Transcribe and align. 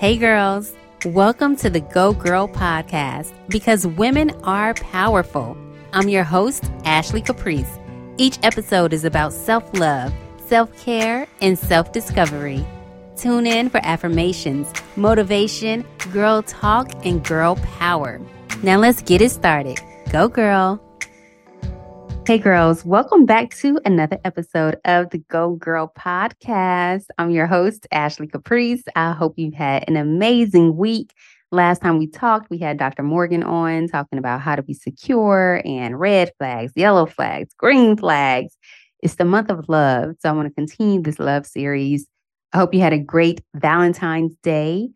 Hey, 0.00 0.16
girls. 0.16 0.72
Welcome 1.04 1.56
to 1.56 1.68
the 1.68 1.80
Go 1.80 2.14
Girl 2.14 2.48
podcast 2.48 3.34
because 3.50 3.86
women 3.86 4.30
are 4.44 4.72
powerful. 4.72 5.58
I'm 5.92 6.08
your 6.08 6.24
host, 6.24 6.70
Ashley 6.86 7.20
Caprice. 7.20 7.78
Each 8.16 8.38
episode 8.42 8.94
is 8.94 9.04
about 9.04 9.34
self 9.34 9.62
love, 9.78 10.10
self 10.46 10.74
care, 10.82 11.28
and 11.42 11.58
self 11.58 11.92
discovery. 11.92 12.64
Tune 13.14 13.46
in 13.46 13.68
for 13.68 13.80
affirmations, 13.84 14.72
motivation, 14.96 15.84
girl 16.14 16.40
talk, 16.44 16.90
and 17.04 17.22
girl 17.22 17.56
power. 17.78 18.22
Now 18.62 18.78
let's 18.78 19.02
get 19.02 19.20
it 19.20 19.32
started. 19.32 19.80
Go, 20.10 20.28
girl. 20.28 20.80
Hey, 22.30 22.38
girls, 22.38 22.84
welcome 22.84 23.26
back 23.26 23.56
to 23.56 23.80
another 23.84 24.16
episode 24.24 24.76
of 24.84 25.10
the 25.10 25.18
Go 25.18 25.56
Girl 25.56 25.92
podcast. 25.98 27.06
I'm 27.18 27.32
your 27.32 27.48
host, 27.48 27.88
Ashley 27.90 28.28
Caprice. 28.28 28.84
I 28.94 29.10
hope 29.14 29.36
you 29.36 29.50
had 29.50 29.82
an 29.88 29.96
amazing 29.96 30.76
week. 30.76 31.12
Last 31.50 31.82
time 31.82 31.98
we 31.98 32.06
talked, 32.06 32.48
we 32.48 32.58
had 32.58 32.78
Dr. 32.78 33.02
Morgan 33.02 33.42
on 33.42 33.88
talking 33.88 34.16
about 34.16 34.42
how 34.42 34.54
to 34.54 34.62
be 34.62 34.74
secure 34.74 35.60
and 35.64 35.98
red 35.98 36.30
flags, 36.38 36.70
yellow 36.76 37.04
flags, 37.04 37.52
green 37.58 37.96
flags. 37.96 38.56
It's 39.00 39.16
the 39.16 39.24
month 39.24 39.50
of 39.50 39.68
love. 39.68 40.14
So 40.20 40.28
I 40.28 40.32
want 40.32 40.46
to 40.46 40.54
continue 40.54 41.02
this 41.02 41.18
love 41.18 41.46
series. 41.46 42.06
I 42.52 42.58
hope 42.58 42.72
you 42.72 42.80
had 42.80 42.92
a 42.92 42.98
great 43.00 43.40
Valentine's 43.56 44.36
Day. 44.44 44.88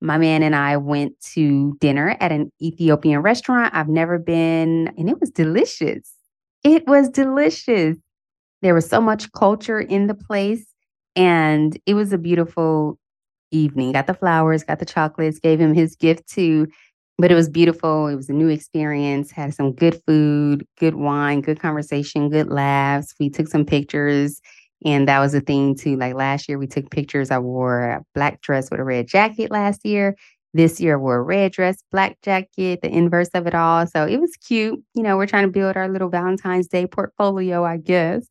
My 0.00 0.18
man 0.18 0.44
and 0.44 0.54
I 0.54 0.76
went 0.76 1.18
to 1.32 1.76
dinner 1.80 2.16
at 2.20 2.30
an 2.30 2.52
Ethiopian 2.62 3.22
restaurant. 3.22 3.74
I've 3.74 3.88
never 3.88 4.20
been, 4.20 4.94
and 4.96 5.10
it 5.10 5.20
was 5.20 5.30
delicious. 5.30 6.15
It 6.66 6.84
was 6.88 7.08
delicious. 7.08 7.96
There 8.60 8.74
was 8.74 8.88
so 8.88 9.00
much 9.00 9.30
culture 9.30 9.80
in 9.80 10.08
the 10.08 10.14
place, 10.14 10.66
and 11.14 11.78
it 11.86 11.94
was 11.94 12.12
a 12.12 12.18
beautiful 12.18 12.98
evening. 13.52 13.92
Got 13.92 14.08
the 14.08 14.14
flowers, 14.14 14.64
got 14.64 14.80
the 14.80 14.84
chocolates, 14.84 15.38
gave 15.38 15.60
him 15.60 15.74
his 15.74 15.94
gift 15.94 16.28
too. 16.28 16.66
But 17.18 17.30
it 17.30 17.36
was 17.36 17.48
beautiful. 17.48 18.08
It 18.08 18.16
was 18.16 18.28
a 18.28 18.32
new 18.32 18.48
experience. 18.48 19.30
Had 19.30 19.54
some 19.54 19.74
good 19.74 20.00
food, 20.08 20.66
good 20.80 20.96
wine, 20.96 21.40
good 21.40 21.60
conversation, 21.60 22.30
good 22.30 22.48
laughs. 22.48 23.14
We 23.20 23.30
took 23.30 23.46
some 23.46 23.64
pictures. 23.64 24.40
And 24.84 25.06
that 25.08 25.20
was 25.20 25.34
a 25.34 25.40
thing 25.40 25.76
too. 25.76 25.96
Like 25.96 26.14
last 26.14 26.48
year, 26.48 26.58
we 26.58 26.66
took 26.66 26.90
pictures. 26.90 27.30
I 27.30 27.38
wore 27.38 27.84
a 27.84 28.02
black 28.14 28.40
dress 28.42 28.72
with 28.72 28.80
a 28.80 28.84
red 28.84 29.06
jacket 29.06 29.52
last 29.52 29.86
year. 29.86 30.16
This 30.56 30.80
year, 30.80 30.98
wore 30.98 31.16
a 31.16 31.22
red 31.22 31.52
dress, 31.52 31.82
black 31.92 32.18
jacket, 32.22 32.80
the 32.80 32.88
inverse 32.88 33.28
of 33.34 33.46
it 33.46 33.54
all. 33.54 33.86
So 33.86 34.06
it 34.06 34.18
was 34.18 34.34
cute. 34.36 34.82
You 34.94 35.02
know, 35.02 35.18
we're 35.18 35.26
trying 35.26 35.44
to 35.44 35.52
build 35.52 35.76
our 35.76 35.88
little 35.88 36.08
Valentine's 36.08 36.66
Day 36.66 36.86
portfolio, 36.86 37.62
I 37.62 37.76
guess. 37.76 38.26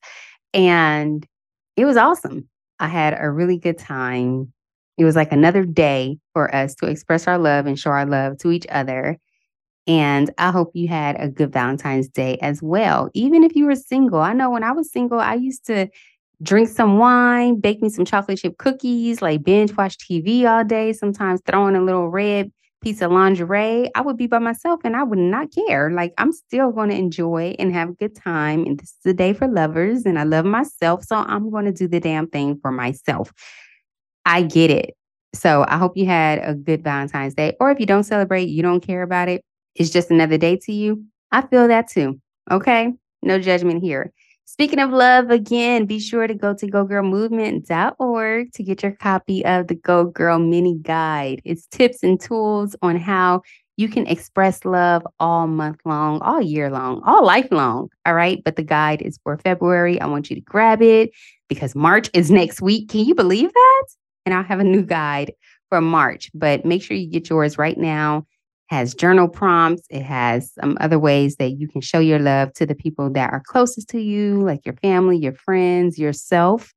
And 0.53 1.25
it 1.77 1.85
was 1.85 1.97
awesome. 1.97 2.49
I 2.79 2.87
had 2.87 3.15
a 3.19 3.29
really 3.29 3.57
good 3.57 3.77
time. 3.77 4.51
It 4.97 5.05
was 5.05 5.15
like 5.15 5.31
another 5.31 5.65
day 5.65 6.17
for 6.33 6.53
us 6.53 6.73
to 6.75 6.87
express 6.87 7.27
our 7.27 7.37
love 7.37 7.67
and 7.67 7.77
show 7.77 7.91
our 7.91 8.05
love 8.07 8.39
to 8.39 8.51
each 8.51 8.65
other. 8.69 9.17
And 9.85 10.31
I 10.39 10.49
hope 10.49 10.71
you 10.73 10.87
had 10.87 11.15
a 11.19 11.29
good 11.29 11.53
Valentine's 11.53 12.07
Day 12.07 12.39
as 12.41 12.59
well. 12.63 13.09
Even 13.13 13.43
if 13.43 13.55
you 13.55 13.65
were 13.65 13.75
single, 13.75 14.19
I 14.19 14.33
know 14.33 14.49
when 14.49 14.63
I 14.63 14.71
was 14.71 14.91
single, 14.91 15.19
I 15.19 15.35
used 15.35 15.67
to 15.67 15.89
drink 16.41 16.69
some 16.69 16.97
wine, 16.97 17.59
bake 17.59 17.81
me 17.81 17.89
some 17.89 18.05
chocolate 18.05 18.39
chip 18.39 18.58
cookies, 18.58 19.22
like 19.22 19.44
binge 19.44 19.75
watch 19.75 19.97
TV 19.97 20.45
all 20.45 20.64
day, 20.64 20.94
sometimes 20.94 21.42
throw 21.45 21.67
in 21.67 21.75
a 21.75 21.83
little 21.83 22.09
red 22.09 22.52
piece 22.81 23.02
of 23.02 23.11
lingerie. 23.11 23.89
I 23.95 24.02
would 24.02 24.17
be 24.17 24.27
by 24.27 24.39
myself 24.39 24.81
and 24.83 24.95
I 24.95 25.03
would 25.03 25.19
not 25.19 25.47
care. 25.53 25.89
Like 25.89 26.14
I'm 26.17 26.31
still 26.31 26.72
going 26.72 26.89
to 26.89 26.95
enjoy 26.95 27.55
and 27.58 27.73
have 27.73 27.89
a 27.89 27.94
good 27.94 28.16
time. 28.16 28.64
And 28.66 28.80
this 28.80 28.94
is 29.00 29.11
a 29.11 29.14
day 29.14 29.33
for 29.33 29.47
lovers 29.47 30.05
and 30.05 30.19
I 30.19 30.23
love 30.23 30.45
myself. 30.45 31.03
So 31.03 31.16
I'm 31.16 31.50
going 31.50 31.66
to 31.66 31.72
do 31.72 31.88
the 31.88 32.00
damn 32.00 32.27
thing 32.27 32.59
for 32.61 32.72
myself. 32.72 33.33
I 34.25 34.44
get 34.44 34.70
it. 34.70 34.95
So 35.33 35.66
I 35.67 35.77
hope 35.77 35.97
you 35.97 36.05
had 36.05 36.39
a 36.44 36.53
good 36.53 36.83
Valentine's 36.83 37.33
Day. 37.33 37.55
Or 37.59 37.72
if 37.72 37.80
you 37.80 37.86
don't 37.86 38.03
celebrate, 38.03 38.49
you 38.49 38.61
don't 38.61 38.81
care 38.81 39.02
about 39.02 39.30
it, 39.30 39.44
it's 39.75 39.89
just 39.89 40.11
another 40.11 40.38
day 40.38 40.58
to 40.64 40.72
you. 40.72 41.03
I 41.31 41.42
feel 41.42 41.67
that 41.67 41.89
too. 41.89 42.20
Okay. 42.49 42.94
No 43.21 43.39
judgment 43.39 43.82
here. 43.83 44.14
Speaking 44.48 44.80
of 44.80 44.92
love, 44.92 45.32
again, 45.32 45.86
be 45.86 46.00
sure 46.00 46.28
to 46.28 46.36
go 46.36 46.54
to 46.54 46.67
gogirlmovement.org 46.67 48.54
to 48.54 48.64
get 48.64 48.83
your 48.83 48.92
copy 48.92 49.44
of 49.44 49.67
the 49.67 49.76
Go 49.76 50.06
Girl 50.06 50.38
Mini 50.38 50.78
Guide. 50.78 51.42
It's 51.44 51.66
tips 51.66 52.04
and 52.04 52.20
tools 52.20 52.76
on 52.83 52.95
how 52.95 53.42
you 53.76 53.89
can 53.89 54.06
express 54.06 54.64
love 54.64 55.06
all 55.20 55.48
month 55.48 55.80
long, 55.83 56.22
all 56.22 56.42
year 56.42 56.70
long, 56.70 57.02
all 57.06 57.26
life 57.26 57.48
long. 57.52 57.89
All 58.06 58.14
right. 58.14 58.42
But 58.45 58.56
the 58.56 58.64
guide 58.64 59.02
is 59.02 59.20
for 59.23 59.38
February. 59.39 60.00
I 60.00 60.06
want 60.06 60.30
you 60.30 60.36
to 60.36 60.42
grab 60.42 60.82
it 60.82 61.10
because 61.50 61.76
March 61.76 62.10
is 62.14 62.30
next 62.30 62.62
week. 62.62 62.89
Can 62.89 63.04
you 63.04 63.16
believe 63.16 63.52
that? 63.52 63.86
And 64.26 64.33
I'll 64.33 64.44
have 64.44 64.60
a 64.60 64.64
new 64.64 64.83
guide 64.83 65.33
for 65.70 65.82
March, 65.82 66.30
but 66.33 66.66
make 66.66 66.83
sure 66.83 66.95
you 66.95 67.10
get 67.10 67.30
yours 67.30 67.58
right 67.58 67.77
now 67.77 68.26
has 68.67 68.95
journal 68.95 69.27
prompts. 69.27 69.83
It 69.89 70.03
has 70.03 70.53
some 70.53 70.77
other 70.80 70.98
ways 70.98 71.36
that 71.37 71.52
you 71.52 71.67
can 71.67 71.81
show 71.81 71.99
your 71.99 72.20
love 72.20 72.53
to 72.53 72.65
the 72.65 72.76
people 72.76 73.09
that 73.11 73.31
are 73.31 73.43
closest 73.45 73.89
to 73.89 74.02
you, 74.02 74.42
like 74.42 74.65
your 74.65 74.76
family, 74.76 75.17
your 75.17 75.33
friends, 75.33 75.99
yourself. 75.99 76.73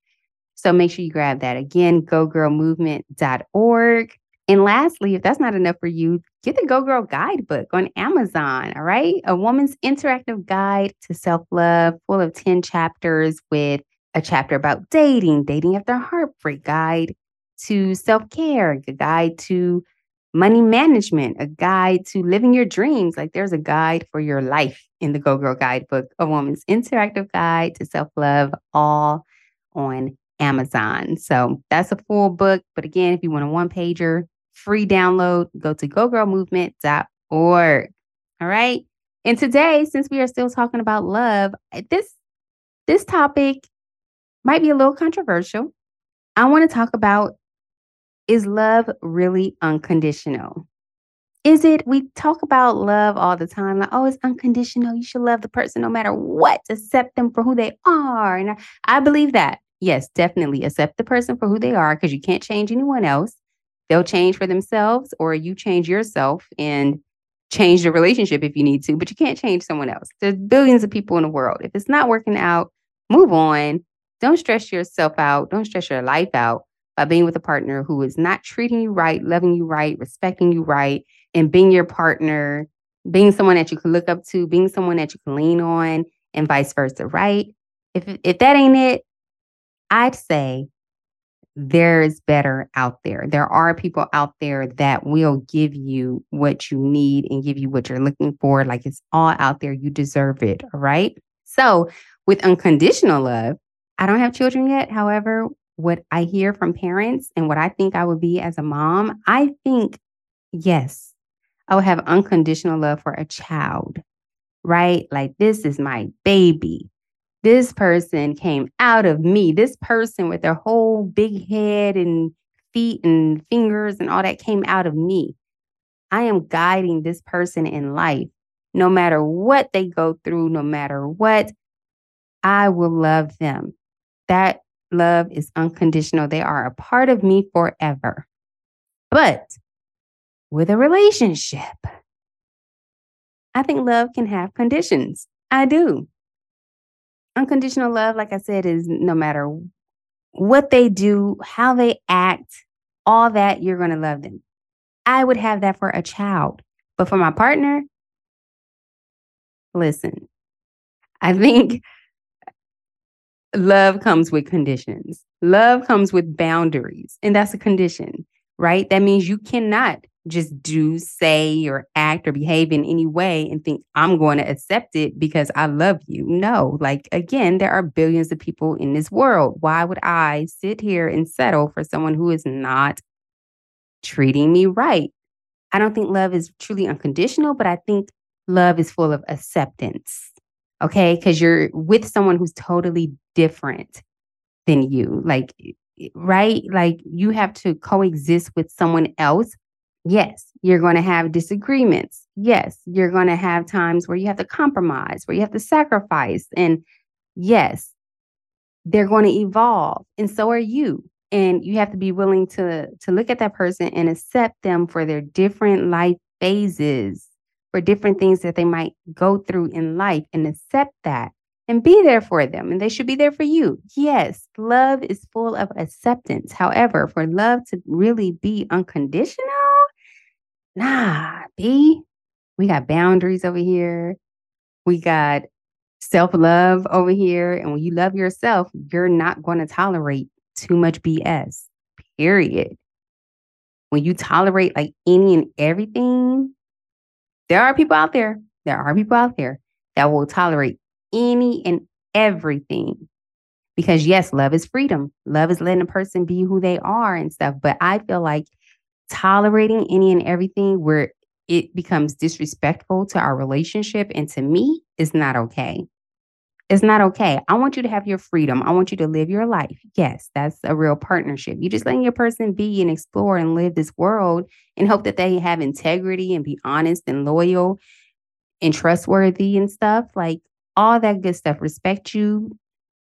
So 0.55 0.73
make 0.73 0.91
sure 0.91 1.05
you 1.05 1.11
grab 1.11 1.41
that. 1.41 1.57
Again, 1.57 2.03
gogirlmovement.org. 2.03 4.13
And 4.51 4.65
lastly, 4.65 5.15
if 5.15 5.23
that's 5.23 5.39
not 5.39 5.55
enough 5.55 5.77
for 5.79 5.87
you, 5.87 6.21
get 6.43 6.57
the 6.57 6.67
Go 6.67 6.81
Girl 6.81 7.03
Guidebook 7.03 7.69
on 7.73 7.91
Amazon. 7.97 8.73
All 8.77 8.83
right. 8.83 9.17
A 9.27 9.37
woman's 9.37 9.77
interactive 9.85 10.47
guide 10.47 10.95
to 11.03 11.13
self 11.15 11.47
love, 11.51 11.95
full 12.07 12.21
of 12.21 12.33
10 12.33 12.63
chapters 12.63 13.39
with 13.51 13.83
a 14.15 14.23
chapter 14.23 14.57
about 14.57 14.89
dating, 14.91 15.45
dating 15.45 15.77
after 15.77 15.97
heartbreak, 15.97 16.65
guide 16.65 17.15
to 17.67 17.95
self 17.95 18.29
care, 18.31 18.81
guide 18.97 19.37
to 19.39 19.85
money 20.39 20.63
management, 20.63 21.37
a 21.41 21.47
guide 21.47 22.07
to 22.07 22.23
living 22.23 22.55
your 22.55 22.65
dreams. 22.65 23.17
Like 23.17 23.33
there's 23.33 23.53
a 23.53 23.59
guide 23.59 24.07
for 24.13 24.21
your 24.21 24.41
life 24.41 24.87
in 25.01 25.13
the 25.13 25.19
Go 25.19 25.37
Girl 25.37 25.55
Guidebook, 25.55 26.07
a 26.19 26.27
woman's 26.27 26.65
interactive 26.67 27.31
guide 27.33 27.75
to 27.77 27.85
self 27.85 28.09
love, 28.17 28.55
all 28.73 29.27
on 29.75 30.17
Amazon. 30.39 31.17
So 31.17 31.61
that's 31.71 31.93
a 31.93 31.99
full 32.07 32.31
book. 32.31 32.63
But 32.77 32.85
again, 32.85 33.15
if 33.15 33.21
you 33.23 33.31
want 33.31 33.45
a 33.45 33.49
one 33.49 33.69
pager, 33.69 34.25
free 34.53 34.87
download, 34.87 35.49
go 35.59 35.75
to 35.75 35.89
gogirlmovement.org. 35.89 37.91
All 38.41 38.49
right. 38.49 38.85
And 39.25 39.37
today, 39.37 39.85
since 39.85 40.09
we 40.11 40.21
are 40.21 40.29
still 40.29 40.49
talking 40.49 40.81
about 40.81 41.05
love, 41.05 41.55
eh, 41.73 41.83
this 41.91 42.15
this 42.87 43.05
topic 43.05 43.67
might 44.45 44.63
be 44.63 44.71
a 44.71 44.77
little 44.77 44.95
controversial. 44.95 45.75
I 46.37 46.45
want 46.45 46.69
to 46.69 46.73
talk 46.73 46.91
about 46.95 47.35
is 48.29 48.47
love 48.47 48.89
really 49.03 49.57
unconditional? 49.63 50.67
Is 51.45 51.65
it? 51.65 51.87
We 51.87 52.09
talk 52.15 52.43
about 52.43 52.77
love 52.77 53.17
all 53.17 53.37
the 53.37 53.47
time, 53.47 53.79
like, 53.79 53.89
oh, 53.91 54.05
it's 54.05 54.19
unconditional. 54.23 54.95
You 54.95 55.03
should 55.03 55.23
love 55.23 55.41
the 55.41 55.49
person 55.49 55.83
no 55.83 55.89
matter 55.89 56.13
what, 56.13 56.61
accept 56.69 57.17
them 57.17 57.33
for 57.33 57.43
who 57.43 57.55
they 57.55 57.73
are. 57.87 58.37
And 58.37 58.51
I, 58.51 58.57
I 58.85 59.01
believe 59.01 59.33
that. 59.33 59.61
Yes, 59.81 60.09
definitely 60.15 60.65
accept 60.65 60.99
the 60.99 61.05
person 61.05 61.39
for 61.39 61.49
who 61.49 61.59
they 61.59 61.75
are 61.75 61.95
because 61.95 62.13
you 62.13 62.21
can't 62.21 62.43
change 62.43 62.71
anyone 62.71 63.05
else. 63.05 63.33
They'll 63.89 64.05
change 64.05 64.37
for 64.37 64.47
themselves, 64.47 65.15
or 65.19 65.35
you 65.35 65.55
change 65.55 65.89
yourself 65.89 66.47
and 66.59 67.01
change 67.51 67.83
the 67.83 67.93
relationship 67.93 68.43
if 68.45 68.55
you 68.55 68.63
need 68.63 68.85
to, 68.85 68.97
but 68.97 69.09
you 69.09 69.17
can't 69.17 69.39
change 69.39 69.63
someone 69.63 69.89
else. 69.89 70.09
There's 70.21 70.37
billions 70.37 70.85
of 70.85 70.91
people 70.91 71.17
in 71.17 71.23
the 71.23 71.31
world. 71.31 71.59
If 71.63 71.71
it's 71.75 71.89
not 71.89 72.09
working 72.09 72.37
out, 72.37 72.73
move 73.09 73.33
on. 73.33 73.83
Don't 74.21 74.37
stress 74.37 74.71
yourself 74.71 75.15
out. 75.17 75.51
Don't 75.51 75.65
stress 75.65 75.89
your 75.89 76.03
life 76.03 76.29
out 76.35 76.65
by 76.99 77.05
being 77.05 77.25
with 77.25 77.37
a 77.37 77.41
partner 77.41 77.85
who 77.85 78.03
is 78.03 78.19
not 78.19 78.43
treating 78.43 78.81
you 78.81 78.91
right, 78.91 79.23
loving 79.23 79.55
you 79.55 79.65
right, 79.65 79.97
respecting 80.01 80.51
you 80.51 80.65
right, 80.65 81.05
and 81.33 81.49
being 81.49 81.71
your 81.71 81.85
partner, 81.85 82.67
being 83.09 83.31
someone 83.31 83.55
that 83.55 83.71
you 83.71 83.77
can 83.79 83.93
look 83.93 84.09
up 84.09 84.25
to, 84.25 84.49
being 84.49 84.67
someone 84.67 84.97
that 84.97 85.15
you 85.15 85.21
can 85.25 85.37
lean 85.37 85.61
on, 85.61 86.05
and 86.35 86.49
vice 86.49 86.73
versa, 86.73 87.07
right? 87.07 87.55
If 87.95 88.19
if 88.25 88.41
that 88.41 88.57
ain't 88.57 88.75
it, 88.75 89.03
I'd 89.93 90.17
say 90.17 90.67
there's 91.55 92.19
better 92.19 92.69
out 92.75 92.99
there. 93.05 93.27
There 93.29 93.47
are 93.47 93.77
people 93.77 94.07
out 94.13 94.35
there 94.41 94.67
that 94.67 95.07
will 95.07 95.37
give 95.49 95.77
you 95.77 96.25
what 96.31 96.73
you 96.73 96.79
need 96.81 97.29
and 97.31 97.45
give 97.45 97.59
you 97.59 97.71
what 97.71 97.89
you're 97.89 98.01
looking 98.01 98.37
for. 98.41 98.65
Like 98.65 98.87
it's 98.87 99.03
all 99.13 99.37
out 99.39 99.61
there. 99.61 99.73
You 99.73 99.91
deserve 99.91 100.43
it. 100.43 100.65
All 100.75 100.81
right. 100.81 101.17
So, 101.45 101.91
with 102.27 102.45
unconditional 102.45 103.23
love, 103.23 103.57
I 103.99 104.07
don't 104.07 104.19
have 104.19 104.35
children 104.35 104.69
yet. 104.69 104.91
However, 104.91 105.49
what 105.79 106.03
I 106.11 106.25
hear 106.25 106.53
from 106.53 106.75
parents 106.75 107.31
and 107.37 107.47
what 107.47 107.57
I 107.57 107.69
think 107.69 107.95
I 107.95 108.05
would 108.05 108.21
be 108.21 108.41
as 108.41 108.59
a 108.59 108.63
mom, 108.63 109.21
I 109.29 109.51
think, 109.63 109.99
yes, 110.51 111.15
I 111.69 111.77
would 111.77 111.85
have 111.85 112.01
unconditional 112.01 112.81
love 112.81 113.01
for 113.01 113.13
a 113.13 113.25
child, 113.25 113.99
right? 114.65 115.07
Like, 115.13 115.35
this 115.39 115.65
is 115.65 115.79
my 115.79 116.09
baby. 116.25 116.91
This 117.45 117.73
person 117.73 118.35
came 118.35 118.73
out 118.81 119.07
of 119.07 119.21
me. 119.21 119.53
This 119.53 119.77
person 119.81 120.29
with 120.29 120.43
their 120.43 120.55
whole 120.55 121.05
big 121.05 121.49
head 121.49 121.97
and 121.97 122.33
feet 122.75 123.05
and 123.05 123.47
fingers 123.49 123.99
and 124.01 124.11
all 124.11 124.23
that 124.23 124.41
came 124.41 124.65
out 124.67 124.89
of 124.89 124.97
me. 124.97 125.37
I 126.11 126.23
am 126.23 126.49
guiding 126.49 127.03
this 127.03 127.23
person 127.25 127.69
in 127.69 127.95
life. 127.95 128.27
No 128.75 128.91
matter 128.91 129.23
what 129.23 129.71
they 129.73 129.87
go 129.87 130.19
through, 130.25 130.49
no 130.49 130.63
matter 130.65 131.07
what, 131.07 131.53
I 132.43 132.69
will 132.71 132.91
love 132.91 133.39
them. 133.39 133.75
That 134.27 134.61
love 134.91 135.31
is 135.31 135.51
unconditional. 135.57 136.29
They 136.29 136.43
are 136.43 136.67
a 136.67 136.75
part 136.75 137.09
of 137.09 137.23
me 137.23 137.49
forever. 137.53 138.27
But 139.11 139.47
with 140.51 140.71
a 140.71 140.77
relationship, 140.77 141.63
I 143.55 143.63
think 143.63 143.87
love 143.87 144.11
can 144.15 144.27
have 144.27 144.55
conditions. 144.55 145.27
I 145.51 145.67
do. 145.67 146.09
Unconditional 147.37 147.93
love, 147.93 148.17
like 148.17 148.33
I 148.33 148.39
said, 148.39 148.67
is 148.67 148.87
no 148.89 149.15
matter 149.15 149.49
what 150.33 150.71
they 150.71 150.89
do, 150.89 151.37
how 151.43 151.75
they 151.75 151.99
act, 152.09 152.65
all 153.07 153.31
that, 153.31 153.63
you're 153.63 153.79
going 153.79 153.91
to 153.91 153.97
love 153.97 154.23
them. 154.23 154.43
I 155.07 155.25
would 155.25 155.37
have 155.39 155.63
that 155.63 155.79
for 155.79 155.89
a 155.89 156.03
child. 156.03 156.63
But 156.97 157.09
for 157.09 157.17
my 157.17 157.31
partner, 157.31 157.83
listen, 159.73 160.29
I 161.21 161.33
think 161.33 161.83
love 163.59 164.01
comes 164.01 164.31
with 164.31 164.47
conditions. 164.47 165.25
Love 165.43 165.87
comes 165.87 166.13
with 166.13 166.37
boundaries, 166.37 167.19
and 167.23 167.35
that's 167.35 167.55
a 167.55 167.59
condition, 167.59 168.27
right? 168.59 168.89
That 168.91 169.03
means 169.03 169.29
you 169.29 169.39
cannot 169.39 170.05
just 170.27 170.63
do, 170.63 170.99
say, 170.99 171.67
or 171.67 171.87
act 171.97 172.29
or 172.29 172.33
behave 172.33 172.71
in 172.73 172.85
any 172.85 173.07
way 173.07 173.49
and 173.51 173.65
think 173.65 173.83
I'm 173.95 174.19
going 174.19 174.39
to 174.39 174.49
accept 174.49 174.95
it 174.95 175.19
because 175.19 175.51
I 175.55 175.67
love 175.67 176.01
you. 176.07 176.25
No, 176.27 176.77
like 176.81 177.09
again, 177.13 177.59
there 177.59 177.71
are 177.71 177.83
billions 177.83 178.31
of 178.31 178.39
people 178.39 178.75
in 178.75 178.93
this 178.93 179.11
world. 179.11 179.57
Why 179.61 179.85
would 179.85 179.99
I 180.03 180.47
sit 180.49 180.81
here 180.81 181.09
and 181.09 181.29
settle 181.29 181.69
for 181.69 181.83
someone 181.85 182.15
who 182.15 182.31
is 182.31 182.45
not 182.45 183.01
treating 184.03 184.53
me 184.53 184.67
right? 184.67 185.11
I 185.73 185.79
don't 185.79 185.95
think 185.95 186.11
love 186.11 186.35
is 186.35 186.51
truly 186.59 186.87
unconditional, 186.87 187.55
but 187.55 187.67
I 187.67 187.77
think 187.87 188.11
love 188.47 188.79
is 188.79 188.91
full 188.91 189.13
of 189.13 189.25
acceptance. 189.29 190.31
Okay. 190.83 191.17
Because 191.17 191.41
you're 191.41 191.71
with 191.73 192.07
someone 192.07 192.37
who's 192.37 192.53
totally 192.53 193.13
different 193.35 194.03
than 194.67 194.91
you. 194.91 195.23
Like, 195.25 195.55
right? 196.15 196.63
Like, 196.71 197.01
you 197.05 197.31
have 197.31 197.53
to 197.55 197.75
coexist 197.75 198.51
with 198.55 198.71
someone 198.71 199.15
else. 199.19 199.55
Yes, 200.05 200.47
you're 200.63 200.79
going 200.79 200.95
to 200.95 201.03
have 201.03 201.33
disagreements. 201.33 202.27
Yes, 202.37 202.79
you're 202.87 203.11
going 203.11 203.27
to 203.27 203.37
have 203.37 203.67
times 203.67 204.07
where 204.07 204.17
you 204.17 204.27
have 204.27 204.37
to 204.37 204.45
compromise, 204.45 205.23
where 205.27 205.35
you 205.35 205.41
have 205.41 205.51
to 205.51 205.61
sacrifice. 205.61 206.47
And 206.57 206.85
yes, 207.35 207.93
they're 208.85 209.09
going 209.09 209.25
to 209.25 209.31
evolve. 209.31 210.07
And 210.17 210.31
so 210.31 210.51
are 210.51 210.59
you 210.59 211.05
and 211.31 211.65
you 211.65 211.77
have 211.77 211.91
to 211.91 211.97
be 211.97 212.13
willing 212.13 212.47
to 212.47 212.89
to 213.01 213.13
look 213.13 213.31
at 213.31 213.39
that 213.39 213.55
person 213.55 213.89
and 213.89 214.09
accept 214.09 214.55
them 214.63 214.87
for 214.87 215.05
their 215.05 215.21
different 215.21 215.89
life 215.89 216.17
phases 216.41 217.28
for 217.71 217.81
different 217.81 218.19
things 218.19 218.41
that 218.41 218.55
they 218.55 218.65
might 218.65 218.95
go 219.13 219.39
through 219.39 219.67
in 219.67 219.97
life 219.97 220.25
and 220.33 220.47
accept 220.47 220.95
that 221.05 221.33
and 221.67 221.83
be 221.83 222.03
there 222.03 222.21
for 222.21 222.47
them 222.47 222.73
and 222.73 222.81
they 222.81 222.89
should 222.89 223.07
be 223.07 223.15
there 223.15 223.33
for 223.33 223.43
you. 223.43 223.81
Yes 223.97 224.49
love 224.57 225.03
is 225.03 225.27
full 225.33 225.55
of 225.55 225.71
acceptance. 225.77 226.53
However 226.53 227.09
for 227.09 227.27
love 227.27 227.61
to 227.71 227.83
really 227.87 228.33
be 228.33 228.67
unconditional 228.71 229.47
nah 230.77 231.43
b 231.57 232.01
we 232.57 232.67
got 232.67 232.89
boundaries 232.89 233.45
over 233.45 233.59
here. 233.59 234.17
We 234.85 235.01
got 235.01 235.43
self-love 236.01 236.87
over 236.91 237.11
here. 237.11 237.53
And 237.53 237.73
when 237.73 237.83
you 237.83 237.93
love 237.93 238.15
yourself 238.15 238.71
you're 238.93 239.09
not 239.09 239.43
going 239.43 239.59
to 239.59 239.67
tolerate 239.67 240.29
too 240.57 240.77
much 240.77 241.01
BS, 241.03 241.65
period. 242.19 242.77
When 243.91 244.05
you 244.05 244.13
tolerate 244.13 244.77
like 244.77 244.93
any 245.07 245.35
and 245.35 245.47
everything, 245.57 246.55
there 247.49 247.63
are 247.63 247.75
people 247.75 247.97
out 247.97 248.13
there, 248.13 248.41
there 248.65 248.79
are 248.79 248.95
people 248.95 249.17
out 249.17 249.37
there 249.37 249.61
that 249.97 250.11
will 250.11 250.27
tolerate 250.27 250.79
any 251.13 251.63
and 251.65 251.81
everything. 252.15 253.09
Because 253.77 254.07
yes, 254.07 254.33
love 254.33 254.55
is 254.55 254.67
freedom. 254.67 255.13
Love 255.25 255.51
is 255.51 255.61
letting 255.61 255.83
a 255.83 255.87
person 255.87 256.25
be 256.25 256.43
who 256.43 256.61
they 256.61 256.79
are 256.81 257.15
and 257.15 257.33
stuff. 257.33 257.55
But 257.63 257.77
I 257.81 258.01
feel 258.01 258.21
like 258.21 258.47
tolerating 259.11 259.87
any 259.91 260.13
and 260.13 260.23
everything 260.23 260.83
where 260.83 261.13
it 261.47 261.75
becomes 261.75 262.15
disrespectful 262.15 263.07
to 263.07 263.19
our 263.19 263.37
relationship 263.37 264.11
and 264.15 264.29
to 264.31 264.43
me 264.43 264.83
is 264.99 265.15
not 265.15 265.37
okay. 265.37 265.87
It's 266.69 266.83
not 266.83 267.01
okay. 267.01 267.41
I 267.49 267.55
want 267.55 267.77
you 267.77 267.83
to 267.83 267.89
have 267.89 268.07
your 268.07 268.19
freedom. 268.19 268.63
I 268.63 268.73
want 268.73 268.91
you 268.91 268.99
to 268.99 269.07
live 269.07 269.31
your 269.31 269.47
life. 269.47 269.79
Yes, 269.97 270.29
that's 270.35 270.59
a 270.65 270.77
real 270.77 270.97
partnership. 270.97 271.57
You 271.61 271.71
just 271.71 271.87
letting 271.87 272.03
your 272.03 272.13
person 272.13 272.53
be 272.53 272.83
and 272.83 272.91
explore 272.91 273.39
and 273.39 273.55
live 273.55 273.75
this 273.75 273.91
world 273.97 274.45
and 274.77 274.87
hope 274.87 275.05
that 275.05 275.17
they 275.17 275.39
have 275.39 275.63
integrity 275.63 276.35
and 276.35 276.45
be 276.45 276.59
honest 276.65 277.05
and 277.07 277.25
loyal 277.25 277.79
and 278.61 278.75
trustworthy 278.75 279.57
and 279.57 279.71
stuff. 279.71 280.07
Like 280.15 280.41
all 280.77 281.01
that 281.01 281.23
good 281.23 281.37
stuff. 281.37 281.59
Respect 281.61 282.15
you 282.15 282.57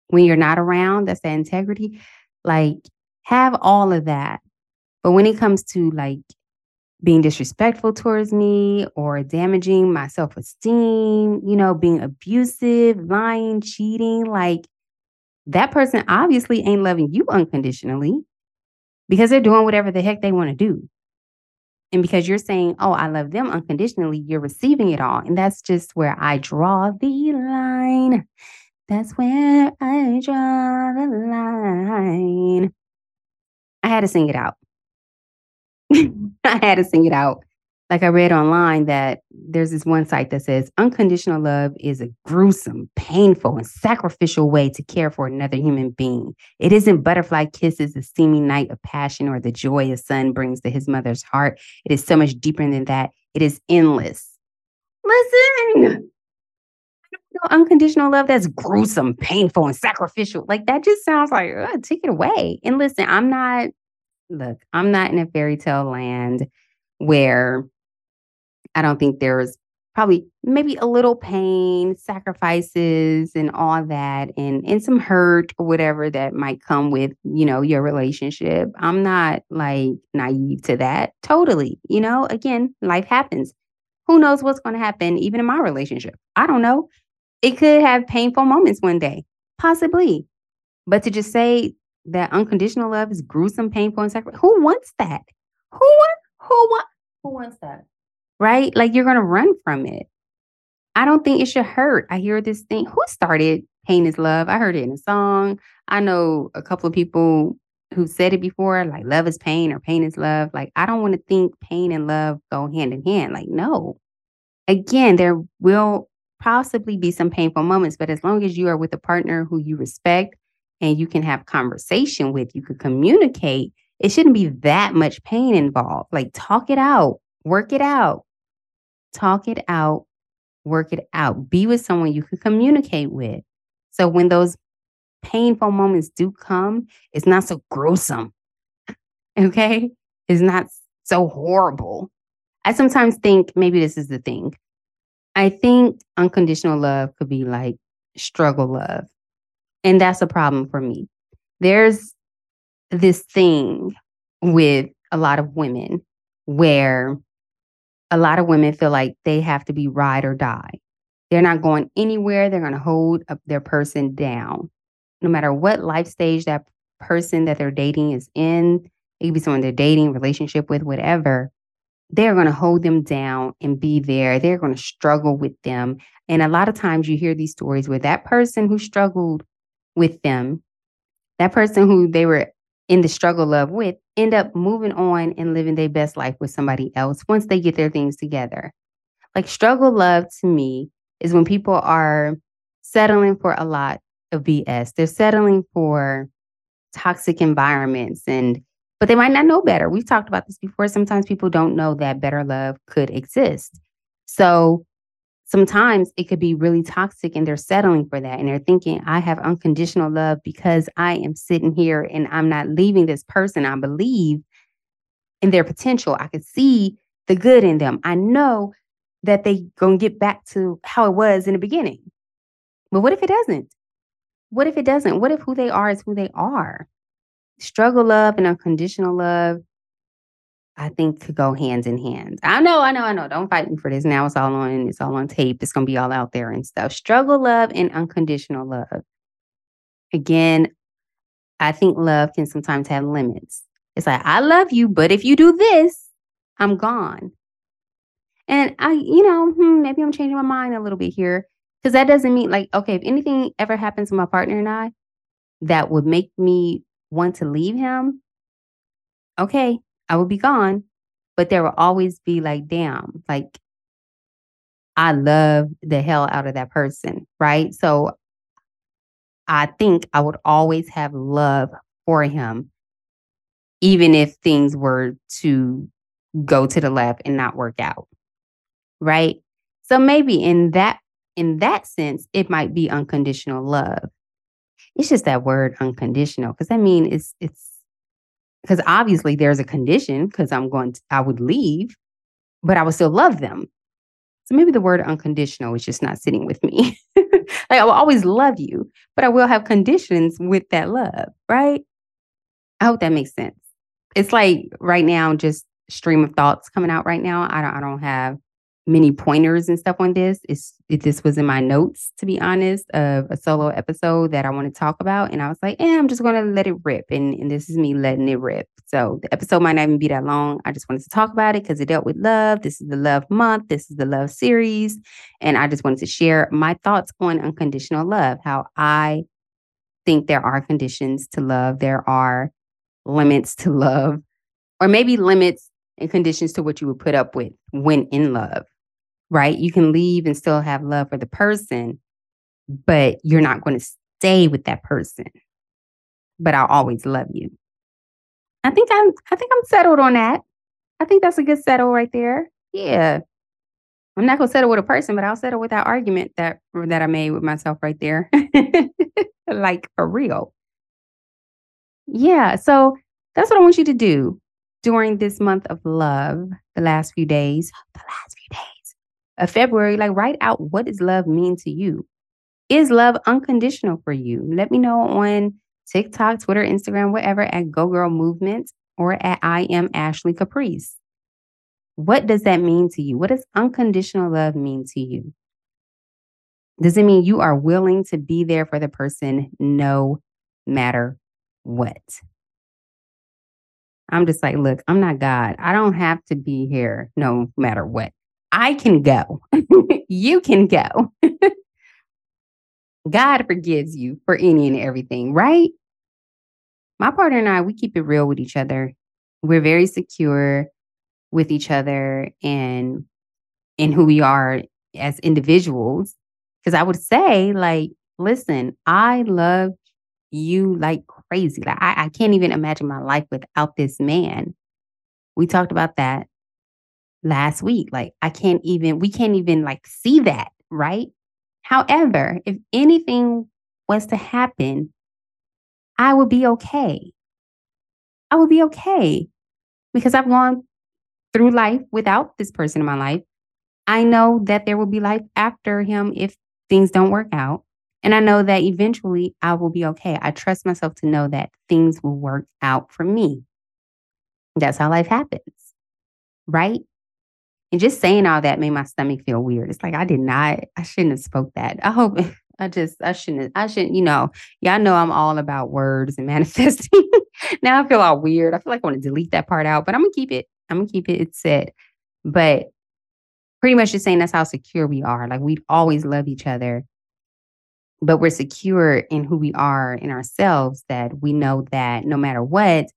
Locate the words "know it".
86.63-87.59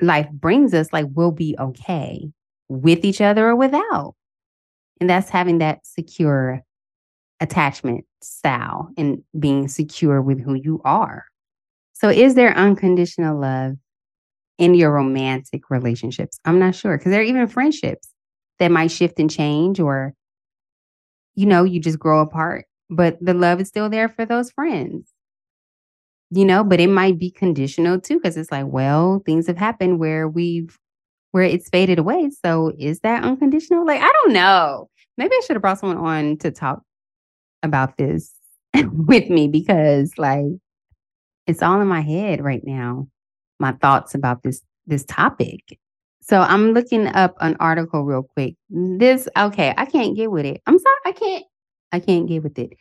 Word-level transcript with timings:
life 0.00 0.30
brings 0.30 0.72
us, 0.72 0.92
like 0.92 1.06
we'll 1.12 1.32
be 1.32 1.54
okay 1.58 2.30
with 2.68 3.04
each 3.04 3.20
other 3.20 3.48
or 3.48 3.56
without. 3.56 4.14
And 5.00 5.10
that's 5.10 5.30
having 5.30 5.58
that 5.58 5.86
secure 5.86 6.62
attachment 7.40 8.04
style 8.22 8.88
and 8.96 9.22
being 9.38 9.68
secure 9.68 10.22
with 10.22 10.40
who 10.40 10.54
you 10.54 10.80
are. 10.84 11.24
So, 11.92 12.08
is 12.08 12.34
there 12.34 12.56
unconditional 12.56 13.38
love 13.38 13.74
in 14.58 14.74
your 14.74 14.92
romantic 14.92 15.70
relationships? 15.70 16.38
I'm 16.44 16.58
not 16.58 16.74
sure 16.74 16.96
because 16.98 17.10
there 17.10 17.20
are 17.20 17.24
even 17.24 17.46
friendships 17.46 18.08
that 18.58 18.70
might 18.70 18.90
shift 18.90 19.18
and 19.20 19.30
change, 19.30 19.80
or, 19.80 20.14
you 21.34 21.46
know, 21.46 21.64
you 21.64 21.80
just 21.80 21.98
grow 21.98 22.20
apart, 22.20 22.66
but 22.90 23.18
the 23.20 23.34
love 23.34 23.60
is 23.60 23.68
still 23.68 23.90
there 23.90 24.08
for 24.08 24.24
those 24.24 24.50
friends. 24.50 25.12
You 26.30 26.44
know, 26.44 26.64
but 26.64 26.80
it 26.80 26.88
might 26.88 27.18
be 27.18 27.30
conditional 27.30 28.00
too, 28.00 28.16
because 28.16 28.36
it's 28.36 28.50
like, 28.50 28.66
well, 28.66 29.22
things 29.24 29.46
have 29.46 29.56
happened 29.58 30.00
where 30.00 30.28
we've, 30.28 30.76
where 31.36 31.44
it's 31.44 31.68
faded 31.68 31.98
away. 31.98 32.30
So 32.42 32.72
is 32.78 33.00
that 33.00 33.22
unconditional? 33.22 33.84
Like, 33.84 34.00
I 34.00 34.10
don't 34.10 34.32
know. 34.32 34.88
Maybe 35.18 35.34
I 35.34 35.42
should 35.44 35.54
have 35.54 35.60
brought 35.60 35.78
someone 35.78 35.98
on 35.98 36.38
to 36.38 36.50
talk 36.50 36.80
about 37.62 37.98
this 37.98 38.32
with 38.74 39.28
me 39.28 39.46
because 39.46 40.16
like 40.16 40.46
it's 41.46 41.60
all 41.62 41.78
in 41.82 41.88
my 41.88 42.00
head 42.00 42.42
right 42.42 42.62
now 42.64 43.06
my 43.58 43.72
thoughts 43.72 44.14
about 44.14 44.44
this 44.44 44.62
this 44.86 45.04
topic. 45.04 45.78
So 46.22 46.40
i'm 46.40 46.72
looking 46.72 47.06
up 47.08 47.34
an 47.40 47.54
article 47.60 48.02
real 48.04 48.22
quick. 48.22 48.54
This 48.70 49.28
okay 49.36 49.74
i 49.76 49.84
can't 49.84 50.16
get 50.16 50.30
with 50.30 50.46
it. 50.46 50.62
I'm 50.66 50.78
sorry 50.78 50.96
i 51.04 51.12
can't 51.12 51.44
i 51.92 52.00
can't 52.00 52.26
get 52.26 52.44
with 52.44 52.58
it. 52.58 52.72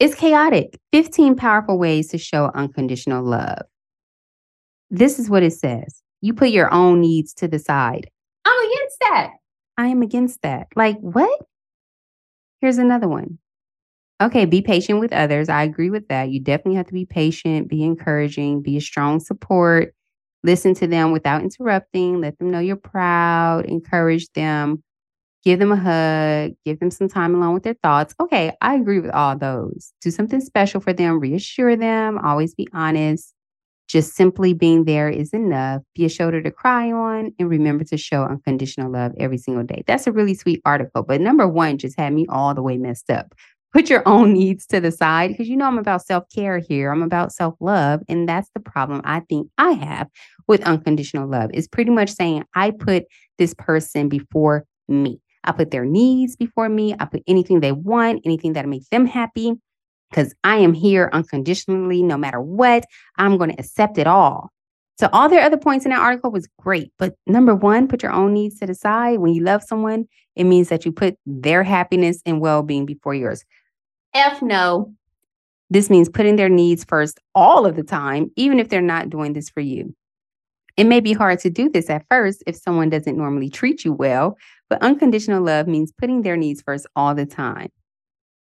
It's 0.00 0.16
chaotic. 0.16 0.80
15 0.90 1.36
powerful 1.36 1.78
ways 1.78 2.08
to 2.08 2.18
show 2.18 2.50
unconditional 2.56 3.22
love. 3.22 3.62
This 4.90 5.20
is 5.20 5.30
what 5.30 5.44
it 5.44 5.52
says 5.52 6.02
you 6.20 6.34
put 6.34 6.50
your 6.50 6.72
own 6.72 7.00
needs 7.00 7.32
to 7.34 7.48
the 7.48 7.58
side 7.58 8.10
i'm 8.44 8.66
against 8.66 8.96
that 9.00 9.30
i 9.76 9.86
am 9.86 10.02
against 10.02 10.42
that 10.42 10.66
like 10.76 10.98
what 11.00 11.40
here's 12.60 12.78
another 12.78 13.08
one 13.08 13.38
Okay, 14.20 14.46
be 14.46 14.62
patient 14.62 14.98
with 14.98 15.12
others. 15.12 15.48
I 15.48 15.62
agree 15.62 15.90
with 15.90 16.08
that. 16.08 16.30
You 16.30 16.40
definitely 16.40 16.74
have 16.74 16.88
to 16.88 16.92
be 16.92 17.06
patient, 17.06 17.68
be 17.68 17.84
encouraging, 17.84 18.62
be 18.62 18.76
a 18.76 18.80
strong 18.80 19.20
support. 19.20 19.94
Listen 20.42 20.74
to 20.74 20.88
them 20.88 21.12
without 21.12 21.42
interrupting. 21.42 22.20
Let 22.20 22.38
them 22.38 22.50
know 22.50 22.58
you're 22.58 22.76
proud. 22.76 23.66
Encourage 23.66 24.28
them. 24.32 24.82
Give 25.44 25.60
them 25.60 25.72
a 25.72 25.76
hug. 25.76 26.52
Give 26.64 26.80
them 26.80 26.90
some 26.90 27.08
time 27.08 27.34
alone 27.34 27.54
with 27.54 27.62
their 27.62 27.76
thoughts. 27.82 28.14
Okay, 28.20 28.52
I 28.60 28.74
agree 28.74 28.98
with 28.98 29.12
all 29.12 29.36
those. 29.38 29.92
Do 30.00 30.10
something 30.10 30.40
special 30.40 30.80
for 30.80 30.92
them. 30.92 31.20
Reassure 31.20 31.76
them. 31.76 32.18
Always 32.18 32.54
be 32.54 32.68
honest. 32.72 33.34
Just 33.88 34.14
simply 34.14 34.52
being 34.52 34.84
there 34.84 35.08
is 35.08 35.32
enough. 35.32 35.82
Be 35.94 36.04
a 36.04 36.08
shoulder 36.08 36.42
to 36.42 36.50
cry 36.50 36.92
on 36.92 37.32
and 37.38 37.48
remember 37.48 37.84
to 37.84 37.96
show 37.96 38.24
unconditional 38.24 38.92
love 38.92 39.12
every 39.18 39.38
single 39.38 39.64
day. 39.64 39.82
That's 39.86 40.06
a 40.06 40.12
really 40.12 40.34
sweet 40.34 40.60
article. 40.64 41.02
But 41.02 41.20
number 41.20 41.48
one 41.48 41.78
just 41.78 41.98
had 41.98 42.12
me 42.12 42.26
all 42.28 42.54
the 42.54 42.62
way 42.62 42.76
messed 42.76 43.10
up 43.10 43.34
put 43.72 43.90
your 43.90 44.02
own 44.06 44.32
needs 44.34 44.66
to 44.66 44.80
the 44.80 44.90
side 44.90 45.30
because 45.30 45.48
you 45.48 45.56
know 45.56 45.66
I'm 45.66 45.78
about 45.78 46.04
self 46.04 46.24
care 46.34 46.58
here. 46.58 46.90
I'm 46.90 47.02
about 47.02 47.32
self 47.32 47.54
love. 47.60 48.00
And 48.08 48.28
that's 48.28 48.50
the 48.54 48.60
problem 48.60 49.00
I 49.04 49.20
think 49.20 49.48
I 49.58 49.72
have 49.72 50.08
with 50.46 50.62
unconditional 50.62 51.28
love 51.28 51.50
is 51.54 51.68
pretty 51.68 51.90
much 51.90 52.10
saying 52.10 52.44
I 52.54 52.70
put 52.70 53.04
this 53.38 53.54
person 53.54 54.08
before 54.08 54.64
me. 54.88 55.20
I 55.44 55.52
put 55.52 55.70
their 55.70 55.84
needs 55.84 56.36
before 56.36 56.68
me. 56.68 56.94
I 56.98 57.04
put 57.04 57.22
anything 57.26 57.60
they 57.60 57.72
want, 57.72 58.22
anything 58.24 58.54
that 58.54 58.66
makes 58.66 58.88
them 58.88 59.06
happy 59.06 59.54
because 60.10 60.34
I 60.44 60.56
am 60.56 60.72
here 60.74 61.10
unconditionally 61.12 62.02
no 62.02 62.16
matter 62.16 62.40
what. 62.40 62.84
I'm 63.16 63.36
going 63.36 63.50
to 63.50 63.60
accept 63.60 63.98
it 63.98 64.06
all. 64.06 64.50
So 64.98 65.08
all 65.12 65.28
their 65.28 65.42
other 65.42 65.56
points 65.56 65.84
in 65.84 65.90
that 65.90 66.00
article 66.00 66.30
was 66.30 66.48
great. 66.58 66.92
But 66.98 67.14
number 67.26 67.54
one, 67.54 67.86
put 67.86 68.02
your 68.02 68.12
own 68.12 68.34
needs 68.34 68.58
to 68.58 68.66
the 68.66 68.74
side. 68.74 69.20
When 69.20 69.32
you 69.32 69.44
love 69.44 69.62
someone, 69.62 70.08
it 70.34 70.44
means 70.44 70.68
that 70.70 70.84
you 70.84 70.92
put 70.92 71.16
their 71.24 71.62
happiness 71.62 72.20
and 72.26 72.40
well-being 72.40 72.84
before 72.84 73.14
yours. 73.14 73.44
F 74.14 74.42
no. 74.42 74.92
This 75.70 75.90
means 75.90 76.08
putting 76.08 76.36
their 76.36 76.48
needs 76.48 76.82
first 76.82 77.20
all 77.34 77.66
of 77.66 77.76
the 77.76 77.82
time, 77.82 78.30
even 78.36 78.58
if 78.58 78.70
they're 78.70 78.80
not 78.80 79.10
doing 79.10 79.34
this 79.34 79.50
for 79.50 79.60
you. 79.60 79.94
It 80.76 80.84
may 80.84 81.00
be 81.00 81.12
hard 81.12 81.40
to 81.40 81.50
do 81.50 81.68
this 81.68 81.90
at 81.90 82.06
first 82.08 82.42
if 82.46 82.56
someone 82.56 82.88
doesn't 82.88 83.16
normally 83.16 83.50
treat 83.50 83.84
you 83.84 83.92
well, 83.92 84.36
but 84.70 84.82
unconditional 84.82 85.42
love 85.42 85.66
means 85.66 85.92
putting 85.92 86.22
their 86.22 86.36
needs 86.36 86.62
first 86.62 86.86
all 86.96 87.14
the 87.14 87.26
time. 87.26 87.70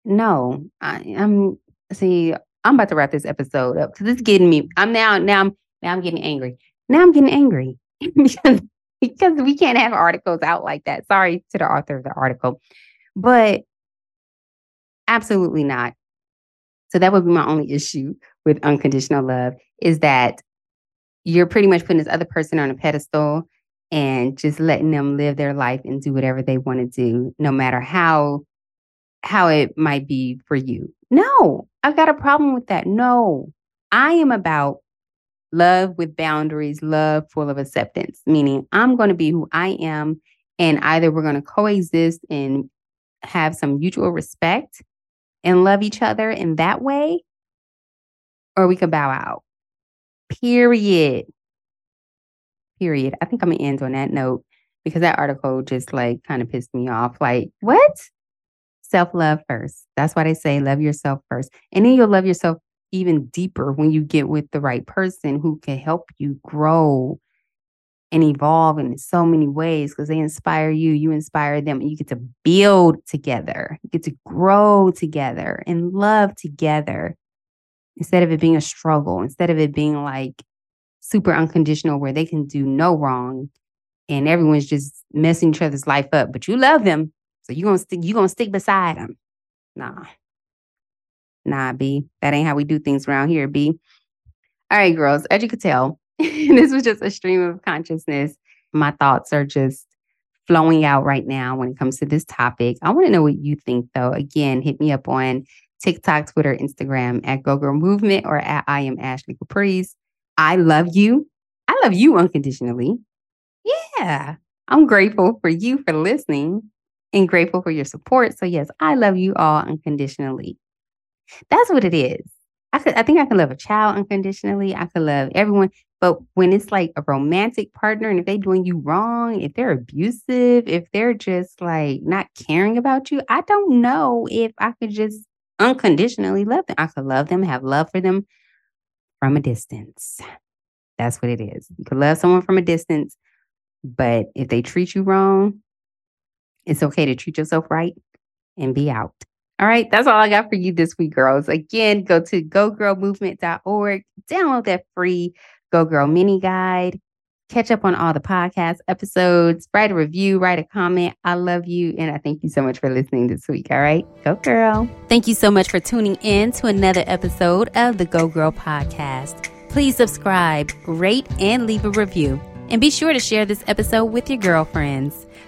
No, 0.06 0.66
I, 0.82 1.00
am 1.02 1.58
see, 1.92 2.34
I'm 2.64 2.76
about 2.76 2.90
to 2.90 2.96
wrap 2.96 3.12
this 3.12 3.26
episode 3.26 3.78
up 3.78 3.94
because 3.94 4.12
it's 4.12 4.22
getting 4.22 4.50
me. 4.50 4.70
I'm 4.78 4.92
now, 4.92 5.18
now 5.18 5.42
I'm 5.42 5.58
now 5.82 5.94
I'm 5.94 6.02
getting 6.02 6.24
angry. 6.24 6.58
Now 6.90 7.02
I'm 7.02 7.12
getting 7.12 7.32
angry 7.32 7.78
because, 8.16 8.62
because 9.02 9.42
we 9.42 9.58
can't 9.58 9.78
have 9.78 9.94
articles 9.94 10.42
out 10.42 10.64
like 10.64 10.84
that. 10.86 11.08
Sorry 11.08 11.44
to 11.52 11.58
the 11.58 11.66
author 11.66 11.98
of 11.98 12.04
the 12.04 12.14
article. 12.16 12.62
But 13.16 13.64
Absolutely 15.08 15.64
not. 15.64 15.94
So 16.90 17.00
that 17.00 17.12
would 17.12 17.26
be 17.26 17.32
my 17.32 17.46
only 17.46 17.72
issue 17.72 18.14
with 18.46 18.64
unconditional 18.64 19.26
love 19.26 19.54
is 19.82 20.00
that 20.00 20.42
you're 21.24 21.48
pretty 21.48 21.68
much 21.68 21.82
putting 21.82 21.98
this 21.98 22.08
other 22.08 22.26
person 22.26 22.60
on 22.60 22.70
a 22.70 22.76
pedestal 22.76 23.44
and 23.92 24.38
just 24.38 24.60
letting 24.60 24.92
them 24.92 25.18
live 25.18 25.38
their 25.38 25.54
life 25.54 25.82
and 25.86 26.02
do 26.02 26.14
whatever 26.14 26.42
they 26.42 26.58
want 26.58 26.80
to 26.80 26.86
do, 26.86 27.34
no 27.40 27.52
matter 27.52 27.80
how 27.80 28.42
how 29.24 29.48
it 29.48 29.78
might 29.78 30.08
be 30.08 30.40
for 30.46 30.56
you. 30.56 30.94
No, 31.10 31.68
I've 31.84 31.96
got 31.96 32.10
a 32.10 32.14
problem 32.14 32.54
with 32.54 32.68
that. 32.68 32.86
No, 32.86 33.52
I 33.92 34.14
am 34.14 34.32
about 34.32 34.78
love 35.52 35.96
with 35.98 36.16
boundaries, 36.16 36.82
love 36.82 37.26
full 37.32 37.50
of 37.50 37.58
acceptance, 37.58 38.22
meaning 38.26 38.68
I'm 38.72 38.96
going 38.96 39.10
to 39.10 39.16
be 39.16 39.30
who 39.30 39.48
I 39.52 39.78
am, 39.80 40.22
and 40.60 40.80
either 40.80 41.12
we're 41.12 41.22
going 41.22 41.36
to 41.36 41.42
coexist 41.42 42.22
and 42.30 42.70
have 43.24 43.56
some 43.56 43.80
mutual 43.80 44.12
respect 44.12 44.82
and 45.44 45.64
love 45.64 45.82
each 45.84 46.02
other 46.02 46.30
in 46.30 46.56
that 46.56 46.82
way, 46.82 47.24
or 48.58 48.68
we 48.68 48.76
could 48.76 48.92
bow 48.92 49.10
out. 49.10 49.44
Period. 50.42 51.26
Period. 52.80 53.14
I 53.22 53.26
think 53.26 53.44
I'm 53.44 53.52
gonna 53.52 53.62
end 53.62 53.82
on 53.82 53.94
that 53.94 54.12
note 54.12 54.44
because 54.84 55.02
that 55.02 55.20
article 55.20 55.62
just 55.62 55.94
like 55.94 56.24
kind 56.24 56.42
of 56.42 56.50
pissed 56.50 56.74
me 56.74 56.90
off. 56.90 57.18
Like, 57.22 57.50
what? 57.62 57.92
Self 58.94 59.10
love 59.16 59.40
first. 59.50 59.88
That's 59.98 60.14
why 60.14 60.24
they 60.24 60.36
say 60.36 60.60
love 60.60 60.80
yourself 60.80 61.22
first. 61.28 61.52
And 61.72 61.84
then 61.84 61.94
you'll 61.94 62.10
love 62.10 62.28
yourself 62.28 62.60
even 62.92 63.26
deeper 63.26 63.72
when 63.72 63.90
you 63.90 64.04
get 64.04 64.30
with 64.30 64.52
the 64.52 64.62
right 64.62 64.86
person 64.86 65.40
who 65.40 65.58
can 65.64 65.80
help 65.80 66.12
you 66.20 66.40
grow 66.46 67.20
and 68.12 68.24
evolve 68.24 68.78
in 68.78 68.96
so 69.00 69.26
many 69.26 69.48
ways 69.48 69.90
because 69.90 70.10
they 70.10 70.20
inspire 70.20 70.70
you, 70.70 70.92
you 70.92 71.10
inspire 71.10 71.60
them, 71.60 71.82
and 71.82 71.90
you 71.90 71.98
get 71.98 72.10
to 72.10 72.22
build 72.44 73.04
together, 73.08 73.80
you 73.82 73.90
get 73.90 74.04
to 74.04 74.16
grow 74.28 74.92
together 74.92 75.64
and 75.66 75.92
love 75.92 76.36
together 76.36 77.16
instead 77.98 78.22
of 78.22 78.32
it 78.32 78.40
being 78.40 78.56
a 78.56 78.62
struggle, 78.62 79.24
instead 79.24 79.50
of 79.50 79.58
it 79.58 79.74
being 79.74 80.04
like 80.04 80.44
super 81.00 81.34
unconditional 81.34 82.00
where 82.00 82.14
they 82.14 82.28
can 82.28 82.46
do 82.46 82.64
no 82.64 82.96
wrong 82.96 83.50
and 84.08 84.28
everyone's 84.28 84.68
just 84.68 85.04
messing 85.14 85.50
each 85.50 85.64
other's 85.64 85.88
life 85.88 86.10
up, 86.14 86.32
but 86.32 86.48
you 86.48 86.58
love 86.58 86.84
them. 86.84 87.12
So 87.44 87.54
you're 87.54 87.66
gonna 87.66 87.78
stick 87.78 88.00
you 88.04 88.14
gonna 88.14 88.30
stick 88.30 88.52
beside 88.52 88.98
them. 88.98 89.18
Nah. 89.76 90.06
Nah, 91.46 91.74
B. 91.74 92.06
That 92.22 92.34
ain't 92.34 92.48
how 92.48 92.56
we 92.56 92.64
do 92.64 92.80
things 92.80 93.08
around 93.08 93.30
here, 93.30 93.48
B. 93.48 93.78
All 94.72 94.78
right, 94.78 94.96
girls, 94.96 95.26
as 95.26 95.44
you 95.44 95.50
could 95.50 95.62
tell, 95.62 96.00
this 96.20 96.72
was 96.72 96.84
just 96.84 97.02
a 97.02 97.12
stream 97.12 97.42
of 97.42 97.62
consciousness. 97.64 98.36
My 98.72 98.92
thoughts 98.92 99.34
are 99.34 99.46
just 99.46 99.86
flowing 100.48 100.84
out 100.86 101.04
right 101.04 101.26
now 101.28 101.56
when 101.56 101.70
it 101.70 101.78
comes 101.78 101.98
to 101.98 102.06
this 102.06 102.26
topic. 102.26 102.78
I 102.82 102.92
want 102.92 103.06
to 103.06 103.12
know 103.12 103.22
what 103.22 103.38
you 103.38 103.56
think, 103.56 103.90
though. 103.94 104.12
Again, 104.12 104.62
hit 104.62 104.80
me 104.80 104.92
up 104.92 105.08
on 105.08 105.46
TikTok, 105.82 106.32
Twitter, 106.32 106.56
Instagram 106.56 107.22
at 107.26 107.44
Go 107.44 107.58
Girl 107.58 107.74
Movement 107.74 108.26
or 108.26 108.40
at 108.40 108.64
I 108.68 108.82
am 108.82 108.98
Ashley 109.00 109.36
Caprice. 109.36 109.96
I 110.38 110.56
love 110.56 110.88
you. 110.94 111.28
I 111.68 111.80
love 111.84 111.94
you 111.94 112.18
unconditionally. 112.18 112.98
Yeah. 113.98 114.36
I'm 114.70 114.88
grateful 114.88 115.40
for 115.42 115.50
you 115.50 115.84
for 115.84 115.94
listening 115.94 116.72
and 117.14 117.28
grateful 117.30 117.62
for 117.62 117.72
your 117.72 117.86
support. 117.86 118.38
So, 118.38 118.46
yes, 118.46 118.68
I 118.80 118.96
love 118.96 119.18
you 119.18 119.34
all 119.36 119.62
unconditionally. 119.62 120.58
That's 121.50 121.70
what 121.70 121.84
it 121.84 121.94
is. 121.94 122.22
I 122.74 122.80
could, 122.80 122.94
I 122.96 123.04
think 123.04 123.20
I 123.20 123.26
can 123.26 123.38
love 123.38 123.52
a 123.52 123.56
child 123.56 123.98
unconditionally. 123.98 124.76
I 124.76 124.86
could 124.88 125.04
love 125.04 125.30
everyone, 125.36 125.70
But 126.02 126.20
when 126.34 126.52
it's 126.52 126.72
like 126.72 126.92
a 126.96 127.04
romantic 127.08 127.72
partner 127.74 128.10
and 128.10 128.20
if 128.20 128.26
they're 128.26 128.38
doing 128.38 128.66
you 128.66 128.80
wrong, 128.80 129.42
if 129.42 129.54
they're 129.54 129.72
abusive, 129.72 130.68
if 130.68 130.90
they're 130.92 131.14
just 131.14 131.62
like 131.62 132.02
not 132.04 132.28
caring 132.48 132.78
about 132.78 133.12
you, 133.12 133.22
I 133.30 133.42
don't 133.42 133.82
know 133.82 134.28
if 134.32 134.54
I 134.58 134.74
could 134.74 134.90
just 134.90 135.24
unconditionally 135.60 136.46
love 136.46 136.66
them. 136.68 136.76
I 136.80 136.88
could 136.88 137.06
love 137.06 137.30
them, 137.30 137.44
have 137.44 137.64
love 137.64 137.90
for 137.92 138.02
them 138.02 138.26
from 139.20 139.38
a 139.38 139.40
distance. 139.40 140.20
That's 140.98 141.22
what 141.22 141.32
it 141.32 141.42
is. 141.42 141.68
You 141.78 141.86
could 141.86 141.98
love 141.98 142.18
someone 142.20 142.44
from 142.44 142.58
a 142.60 142.62
distance, 142.62 143.18
but 143.84 144.28
if 144.36 144.50
they 144.50 144.62
treat 144.62 144.96
you 144.96 145.04
wrong, 145.04 145.63
it's 146.66 146.84
okay 146.84 147.06
to 147.06 147.16
treat 147.16 147.38
yourself 147.38 147.66
right 147.70 147.94
and 148.58 148.74
be 148.76 148.90
out. 148.90 149.14
All 149.60 149.68
right, 149.68 149.90
that's 149.92 150.08
all 150.08 150.20
I 150.20 150.30
got 150.30 150.50
for 150.50 150.56
you 150.56 150.74
this 150.74 150.98
week, 150.98 151.14
girls. 151.14 151.48
Again, 151.48 152.04
go 152.04 152.20
to 152.20 152.44
gogirlmovement.org, 152.44 154.04
download 154.30 154.66
that 154.66 154.86
free 154.96 155.34
Go 155.72 155.86
Girl 155.86 156.08
mini 156.08 156.40
guide, 156.40 157.00
catch 157.50 157.72
up 157.72 157.86
on 157.86 157.96
all 157.96 158.14
the 158.14 158.20
podcast 158.20 158.78
episodes, 158.88 159.68
write 159.74 159.92
a 159.92 159.96
review, 159.96 160.40
write 160.40 160.60
a 160.60 160.64
comment. 160.64 161.16
I 161.24 161.36
love 161.36 161.68
you, 161.68 161.94
and 161.98 162.12
I 162.12 162.18
thank 162.18 162.44
you 162.44 162.50
so 162.50 162.62
much 162.62 162.80
for 162.80 162.90
listening 162.90 163.28
this 163.28 163.48
week. 163.48 163.68
All 163.70 163.80
right, 163.80 164.06
go 164.24 164.36
girl. 164.36 164.90
Thank 165.08 165.28
you 165.28 165.36
so 165.36 165.52
much 165.52 165.70
for 165.70 165.80
tuning 165.80 166.16
in 166.16 166.52
to 166.54 166.68
another 166.68 167.04
episode 167.08 167.70
of 167.76 167.98
the 167.98 168.06
Go 168.06 168.28
Girl 168.28 168.52
podcast. 168.52 169.50
Please 169.70 169.96
subscribe, 169.96 170.72
rate, 170.88 171.28
and 171.40 171.68
leave 171.68 171.86
a 171.86 171.92
review. 171.92 172.42
And 172.70 172.82
be 172.82 172.90
sure 172.90 173.14
to 173.14 173.20
share 173.20 173.46
this 173.46 173.64
episode 173.68 174.06
with 174.06 174.30
your 174.30 174.40
girlfriends. 174.40 175.23